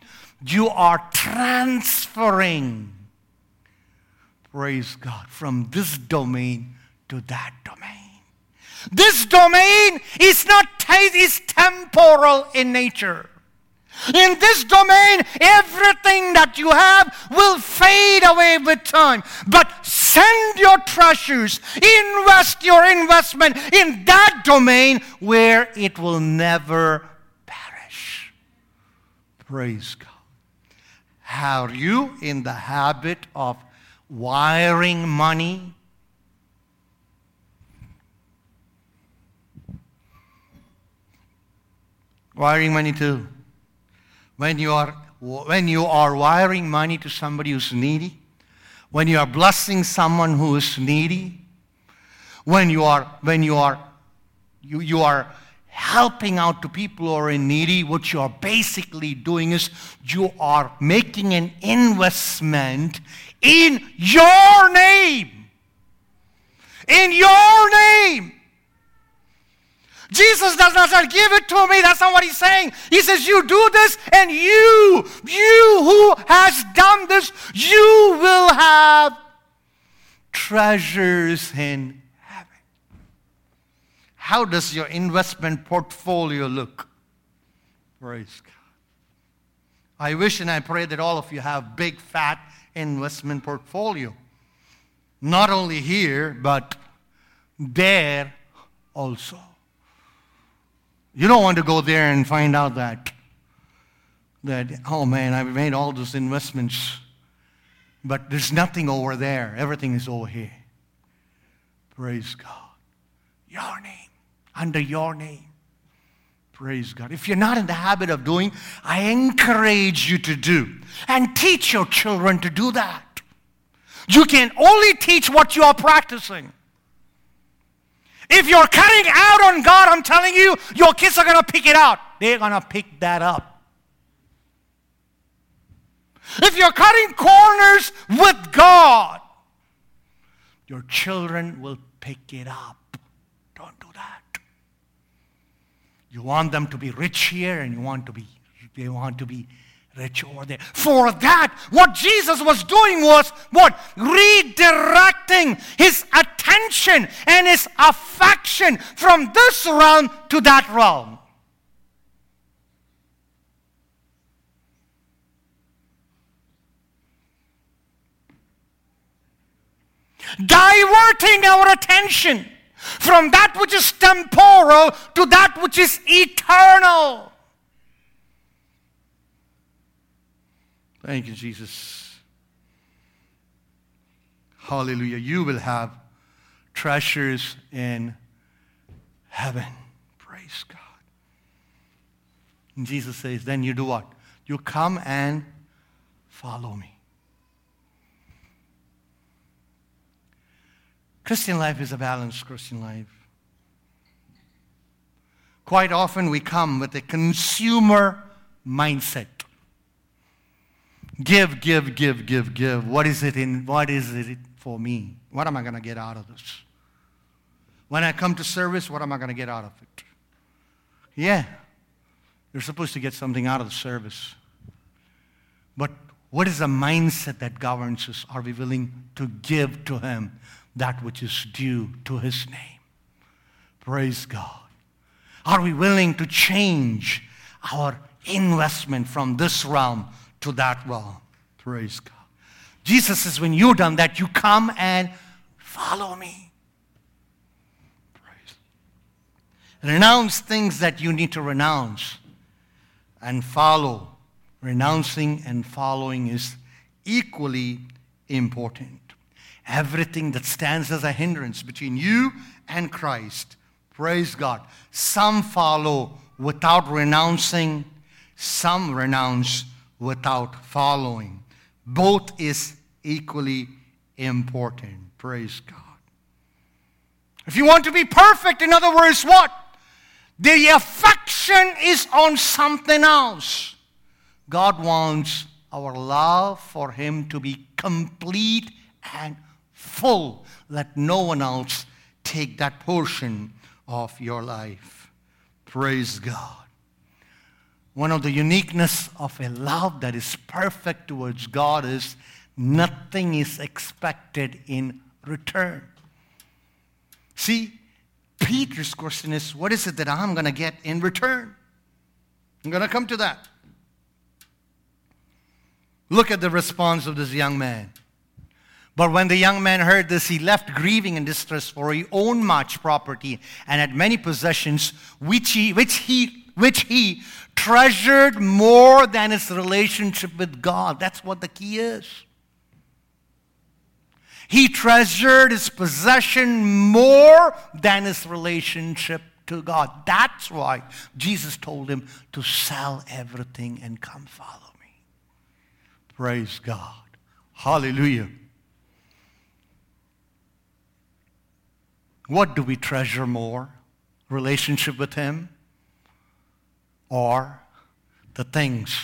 [0.46, 2.94] You are transferring,
[4.58, 6.74] praise God, from this domain
[7.10, 8.10] to that domain.
[8.92, 10.66] This domain is not
[11.14, 13.30] is temporal in nature.
[14.16, 19.22] In this domain, everything that you have will fade away with time.
[19.46, 27.08] But send your treasures, invest your investment in that domain where it will never
[27.46, 28.34] perish.
[29.38, 30.10] Praise God.
[31.30, 33.58] Are you in the habit of
[34.10, 35.74] wiring money?
[42.36, 43.28] Wiring money too
[44.38, 48.20] when you are when you are wiring money to somebody who's needy,
[48.92, 51.42] when you are blessing someone who is needy,
[52.46, 53.80] when you are when you are
[54.62, 55.28] you, you are
[55.78, 59.70] helping out to people who are in needy, what you are basically doing is
[60.04, 63.00] you are making an investment
[63.44, 65.30] in your name.
[66.88, 68.32] In your name.
[70.12, 71.80] Jesus does not say, give it to me.
[71.82, 72.72] That's not what he's saying.
[72.90, 79.16] He says, you do this and you, you who has done this, you will have
[80.32, 82.02] treasures in.
[84.28, 86.90] How does your investment portfolio look?
[88.02, 88.52] Praise God.
[90.02, 92.38] I wish and I pray that all of you have big, fat
[92.76, 94.14] investment portfolio.
[95.22, 96.76] Not only here, but
[97.58, 98.34] there
[98.94, 99.40] also.
[101.16, 103.10] You don't want to go there and find out that
[104.44, 106.98] that, oh man, I've made all those investments,
[108.04, 109.56] but there's nothing over there.
[109.58, 110.52] Everything is over here.
[111.96, 112.76] Praise God.
[113.48, 114.07] Your name,
[114.58, 115.46] under your name.
[116.52, 117.12] Praise God.
[117.12, 118.52] If you're not in the habit of doing,
[118.84, 120.74] I encourage you to do
[121.08, 123.22] and teach your children to do that.
[124.10, 126.52] You can only teach what you are practicing.
[128.30, 131.66] If you're cutting out on God, I'm telling you, your kids are going to pick
[131.66, 132.00] it out.
[132.20, 133.62] They're going to pick that up.
[136.42, 139.22] If you're cutting corners with God,
[140.68, 142.98] your children will pick it up.
[143.56, 144.22] Don't do that.
[146.18, 148.26] You want them to be rich here and you want to be
[148.76, 149.46] they want to be
[149.96, 150.58] rich over there.
[150.74, 153.78] For that, what Jesus was doing was what?
[153.96, 161.20] Redirecting his attention and his affection from this realm to that realm.
[170.44, 177.32] Diverting our attention from that which is temporal to that which is eternal.
[181.04, 182.16] Thank you, Jesus.
[184.58, 185.18] Hallelujah.
[185.18, 185.98] You will have
[186.74, 188.16] treasures in
[189.30, 189.66] heaven.
[190.18, 190.78] Praise God.
[192.76, 194.06] And Jesus says, then you do what?
[194.46, 195.46] You come and
[196.28, 196.97] follow me.
[201.28, 203.28] Christian life is a balanced Christian life.
[205.66, 208.24] Quite often we come with a consumer
[208.66, 209.26] mindset.
[211.22, 212.88] Give, give, give, give, give.
[212.88, 215.18] What is it in what is it for me?
[215.30, 216.62] What am I going to get out of this?
[217.90, 220.04] When I come to service, what am I going to get out of it?
[221.14, 221.44] Yeah.
[222.54, 224.34] You're supposed to get something out of the service.
[225.76, 225.92] But
[226.30, 228.26] what is the mindset that governs us?
[228.30, 230.40] Are we willing to give to him
[230.78, 232.80] that which is due to his name?
[233.80, 234.62] Praise God.
[235.46, 237.24] Are we willing to change
[237.74, 240.08] our investment from this realm
[240.42, 241.18] to that realm.
[241.58, 242.14] Praise God.
[242.84, 245.10] Jesus says, when you've done that, you come and
[245.58, 246.52] follow me.
[248.14, 248.56] Praise.
[249.84, 252.18] Renounce things that you need to renounce
[253.22, 254.10] and follow.
[254.62, 256.56] Renouncing and following is
[257.06, 257.80] equally
[258.30, 259.00] important.
[259.68, 262.32] Everything that stands as a hindrance between you
[262.68, 263.58] and Christ,
[263.94, 264.62] praise God.
[264.92, 267.84] Some follow without renouncing,
[268.36, 269.66] some renounce
[270.00, 271.44] without following.
[271.86, 273.68] Both is equally
[274.18, 275.18] important.
[275.18, 275.82] Praise God.
[277.46, 279.52] If you want to be perfect, in other words, what?
[280.40, 283.76] The affection is on something else.
[284.50, 288.72] God wants our love for Him to be complete
[289.14, 289.36] and
[289.74, 290.46] full.
[290.70, 291.86] Let no one else
[292.24, 293.54] take that portion
[293.88, 295.12] of your life.
[295.66, 296.66] Praise God.
[297.94, 302.16] One of the uniqueness of a love that is perfect towards God is
[302.56, 305.84] nothing is expected in return.
[307.36, 307.74] See,
[308.40, 311.56] Peter's question is, what is it that I'm going to get in return?
[312.64, 313.48] I'm going to come to that.
[316.10, 317.92] Look at the response of this young man.
[318.98, 322.44] But when the young man heard this, he left grieving and distress, for he owned
[322.44, 324.90] much property and had many possessions,
[325.20, 327.22] which he, which he, which he
[327.56, 331.00] treasured more than his relationship with God.
[331.00, 332.08] That's what the key is.
[334.48, 339.92] He treasured his possession more than his relationship to God.
[340.08, 340.82] That's why
[341.16, 345.04] Jesus told him to sell everything and come follow me.
[346.16, 346.96] Praise God.
[347.54, 348.30] Hallelujah.
[352.28, 353.70] What do we treasure more?
[354.30, 355.50] Relationship with him
[357.10, 357.62] or
[358.34, 358.96] the things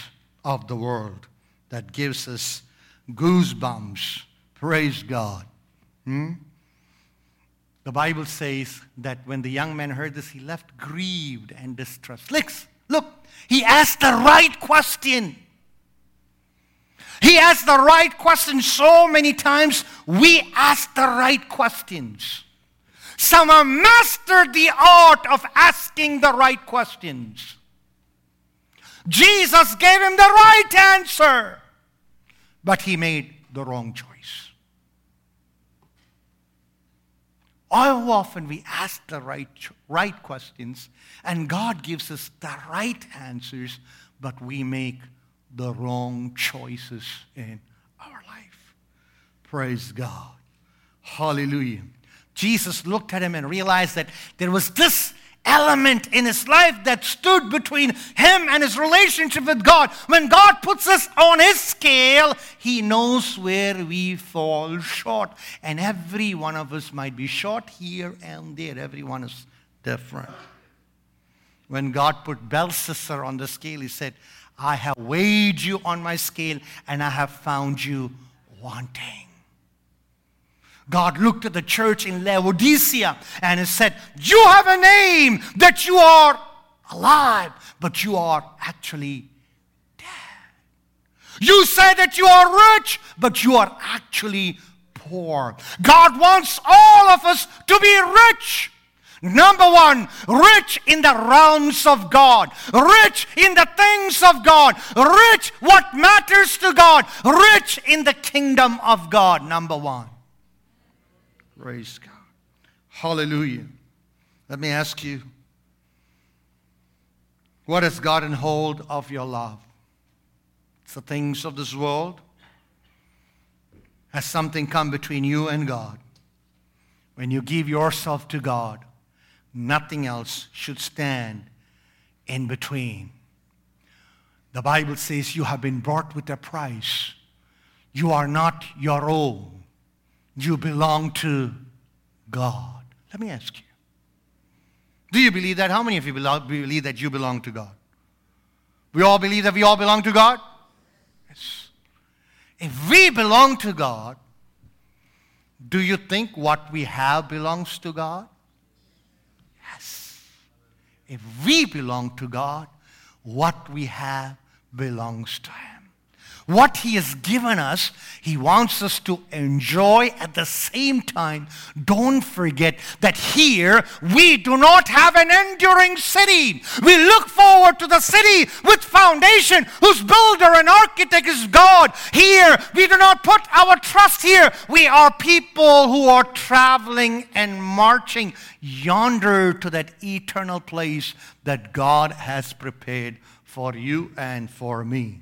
[0.44, 1.28] of the world
[1.70, 2.62] that gives us
[3.10, 4.24] goosebumps.
[4.56, 5.46] Praise God.
[6.06, 6.34] Hmm?
[7.84, 12.32] The Bible says that when the young man heard this, he left grieved and distressed.
[12.32, 12.52] Look,
[12.88, 13.06] look,
[13.48, 15.36] he asked the right question.
[17.22, 22.44] He asked the right question so many times, we ask the right questions.
[23.24, 27.56] Some have mastered the art of asking the right questions.
[29.08, 31.62] Jesus gave him the right answer,
[32.66, 34.50] but he made the wrong choice.
[37.72, 39.48] How often we ask the right,
[39.88, 40.90] right questions
[41.24, 43.80] and God gives us the right answers,
[44.20, 45.00] but we make
[45.56, 47.06] the wrong choices
[47.38, 47.62] in
[48.02, 48.76] our life.
[49.44, 50.34] Praise God.
[51.00, 51.84] Hallelujah.
[52.34, 55.14] Jesus looked at him and realized that there was this
[55.46, 59.90] element in his life that stood between him and his relationship with God.
[60.08, 65.32] When God puts us on his scale, he knows where we fall short.
[65.62, 68.78] And every one of us might be short here and there.
[68.78, 69.46] Everyone is
[69.84, 70.30] different.
[71.68, 74.14] When God put Belshazzar on the scale, he said,
[74.58, 78.12] I have weighed you on my scale and I have found you
[78.62, 79.23] wanting.
[80.90, 85.88] God looked at the church in Laodicea and he said, You have a name that
[85.88, 86.40] you are
[86.92, 89.30] alive, but you are actually
[89.98, 90.08] dead.
[91.40, 94.60] You say that you are rich, but you are actually
[94.94, 95.56] poor.
[95.82, 98.72] God wants all of us to be rich.
[99.22, 105.54] Number one, rich in the realms of God, rich in the things of God, rich
[105.62, 109.44] what matters to God, rich in the kingdom of God.
[109.44, 110.10] Number one.
[111.64, 112.12] Praise God.
[112.90, 113.64] Hallelujah.
[114.50, 115.22] Let me ask you
[117.66, 119.60] what has gotten hold of your love?
[120.84, 122.20] It's the things of this world.
[124.12, 126.00] Has something come between you and God?
[127.16, 128.84] When you give yourself to God,
[129.54, 131.46] nothing else should stand
[132.28, 133.10] in between.
[134.52, 137.14] The Bible says you have been bought with a price.
[137.94, 139.63] You are not your own.
[140.36, 141.52] You belong to
[142.30, 142.84] God.
[143.12, 143.66] Let me ask you.
[145.12, 145.70] Do you believe that?
[145.70, 147.72] How many of you believe that you belong to God?
[148.94, 150.40] We all believe that we all belong to God?
[151.30, 151.70] Yes.
[152.60, 154.18] If we belong to God,
[155.70, 158.28] do you think what we have belongs to God?
[159.72, 160.26] Yes.
[161.08, 162.68] If we belong to God,
[163.24, 164.38] what we have
[164.76, 165.73] belongs to Him.
[166.46, 167.92] What He has given us,
[168.22, 171.48] He wants us to enjoy at the same time.
[171.86, 176.62] Don't forget that here we do not have an enduring city.
[176.84, 181.94] We look forward to the city with foundation, whose builder and architect is God.
[182.14, 184.52] Here we do not put our trust here.
[184.68, 191.14] We are people who are traveling and marching yonder to that eternal place
[191.44, 195.22] that God has prepared for you and for me.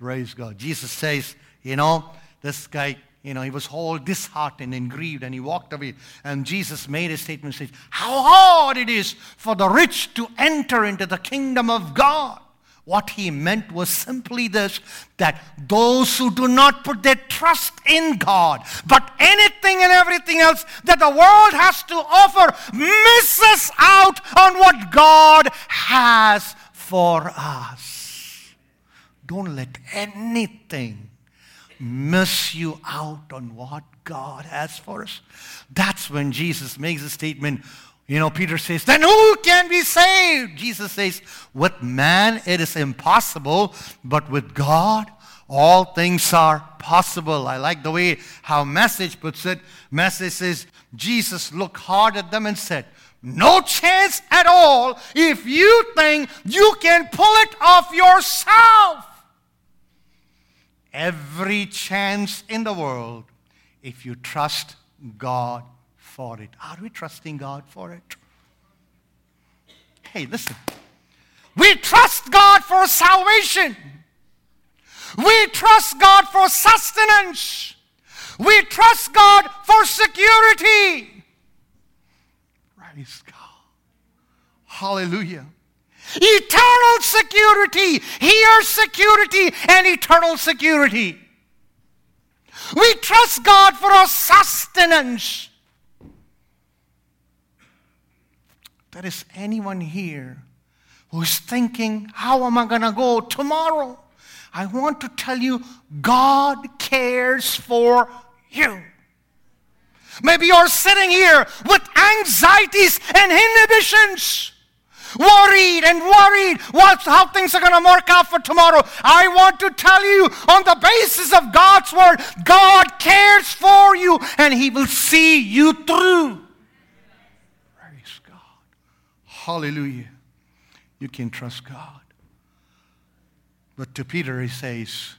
[0.00, 0.56] Praise God.
[0.56, 2.06] Jesus says, you know,
[2.40, 5.94] this guy, you know, he was all disheartened and grieved and he walked away.
[6.24, 10.86] And Jesus made a statement, says, how hard it is for the rich to enter
[10.86, 12.40] into the kingdom of God.
[12.86, 14.80] What he meant was simply this
[15.18, 20.64] that those who do not put their trust in God, but anything and everything else
[20.84, 27.99] that the world has to offer, misses out on what God has for us.
[29.30, 31.08] Don't let anything
[31.78, 35.20] miss you out on what God has for us.
[35.72, 37.60] That's when Jesus makes a statement.
[38.08, 40.58] You know, Peter says, Then who can be saved?
[40.58, 41.22] Jesus says,
[41.54, 43.72] With man it is impossible,
[44.02, 45.06] but with God
[45.48, 47.46] all things are possible.
[47.46, 49.60] I like the way how message puts it.
[49.92, 50.66] Message says,
[50.96, 52.84] Jesus looked hard at them and said,
[53.22, 59.06] no chance at all if you think you can pull it off yourself
[60.92, 63.24] every chance in the world
[63.82, 64.76] if you trust
[65.18, 65.64] God
[65.96, 66.50] for it.
[66.62, 68.16] Are we trusting God for it?
[70.12, 70.56] Hey, listen.
[71.56, 73.76] We trust God for salvation.
[75.16, 77.74] We trust God for sustenance.
[78.38, 81.24] We trust God for security.
[82.76, 83.36] Praise God.
[84.66, 85.46] Hallelujah
[86.16, 91.18] eternal security, here security, and eternal security.
[92.74, 95.48] We trust God for our sustenance.
[98.92, 100.42] There is anyone here
[101.10, 103.98] who is thinking, How am I going to go tomorrow?
[104.52, 105.62] I want to tell you,
[106.00, 108.08] God cares for
[108.50, 108.82] you.
[110.22, 114.52] Maybe you're sitting here with anxieties and inhibitions
[115.18, 118.82] worried and worried what, how things are going to work out for tomorrow.
[119.02, 124.18] I want to tell you on the basis of God's word, God cares for you
[124.38, 126.40] and He will see you through.
[127.78, 128.38] Praise God.
[129.26, 130.08] Hallelujah.
[130.98, 132.00] You can trust God.
[133.76, 135.14] But to Peter, he says,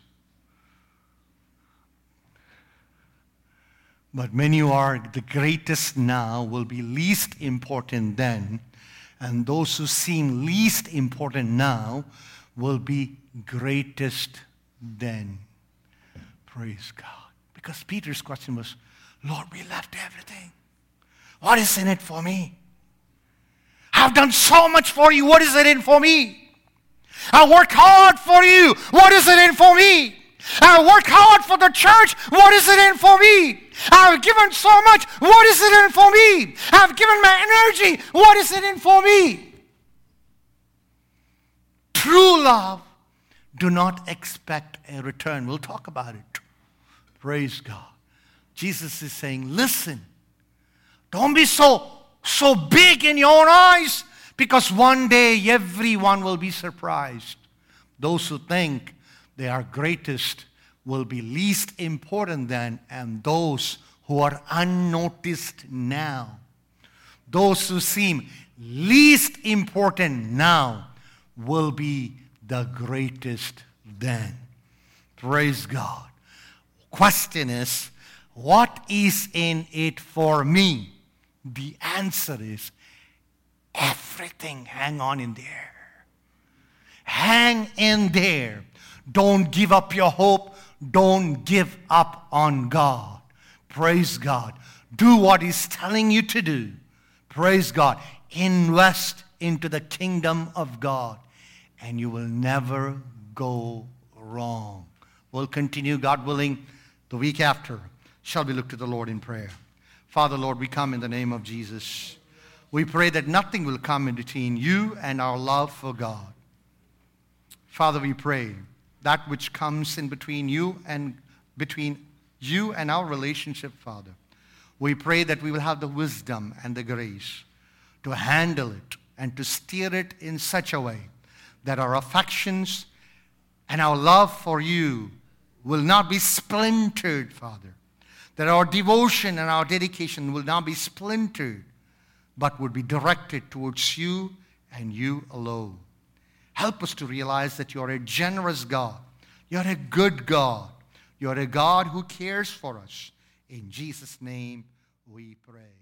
[4.14, 8.60] But many who are the greatest now will be least important then
[9.22, 12.04] and those who seem least important now
[12.58, 14.42] will be greatest
[14.82, 15.38] then.
[16.48, 17.06] Praise God.
[17.54, 18.76] Because Peter's question was,
[19.24, 20.52] Lord, we left everything.
[21.40, 22.58] What is in it for me?
[23.94, 25.26] I've done so much for you.
[25.26, 26.50] What is it in for me?
[27.32, 28.74] I worked hard for you.
[28.90, 30.16] What is it in for me?
[30.62, 32.14] I worked hard for the church.
[32.30, 33.70] What is it in for me?
[33.92, 35.06] I've given so much.
[35.20, 36.56] What is it in for me?
[36.72, 38.02] I've given my energy.
[38.12, 39.54] What is it in for me?
[41.94, 42.82] True love
[43.58, 45.46] do not expect a return.
[45.46, 46.40] We'll talk about it.
[47.20, 47.86] Praise God.
[48.56, 50.02] Jesus is saying, listen,
[51.12, 51.92] don't be so,
[52.24, 54.04] so big in your own eyes
[54.38, 57.38] because one day everyone will be surprised.
[58.00, 58.96] Those who think
[59.42, 60.46] they are greatest
[60.86, 66.38] will be least important then, and those who are unnoticed now,
[67.28, 68.28] those who seem
[68.60, 70.90] least important now,
[71.36, 72.14] will be
[72.46, 73.64] the greatest
[73.98, 74.38] then.
[75.16, 76.08] Praise God.
[76.92, 77.90] Question is,
[78.36, 80.94] what is in it for me?
[81.44, 82.72] The answer is
[83.74, 84.66] everything.
[84.66, 85.74] Hang on in there.
[87.06, 88.66] Hang in there.
[89.12, 90.56] Don't give up your hope.
[90.90, 93.22] Don't give up on God.
[93.70, 94.54] Praise God.
[94.96, 96.72] Do what He's telling you to do.
[97.30, 98.00] Praise God.
[98.32, 101.18] Invest into the kingdom of God,
[101.82, 103.02] and you will never
[103.34, 104.86] go wrong.
[105.32, 106.66] We'll continue, God willing,
[107.10, 107.80] the week after.
[108.22, 109.50] Shall we look to the Lord in prayer?
[110.08, 112.18] Father, Lord, we come in the name of Jesus.
[112.72, 116.34] We pray that nothing will come in between you and our love for God.
[117.68, 118.56] Father, we pray
[119.04, 121.18] that which comes in between you and
[121.58, 122.06] between
[122.40, 124.12] you and our relationship, Father.
[124.80, 127.44] We pray that we will have the wisdom and the grace
[128.04, 130.98] to handle it and to steer it in such a way
[131.64, 132.88] that our affections
[133.70, 135.12] and our love for you
[135.64, 137.76] will not be splintered, Father.
[138.38, 141.64] That our devotion and our dedication will not be splintered,
[142.38, 144.36] but would be directed towards you
[144.74, 145.78] and you alone.
[146.62, 149.00] Help us to realize that you're a generous God.
[149.50, 150.70] You're a good God.
[151.18, 153.12] You're a God who cares for us.
[153.50, 154.66] In Jesus' name
[155.12, 155.81] we pray.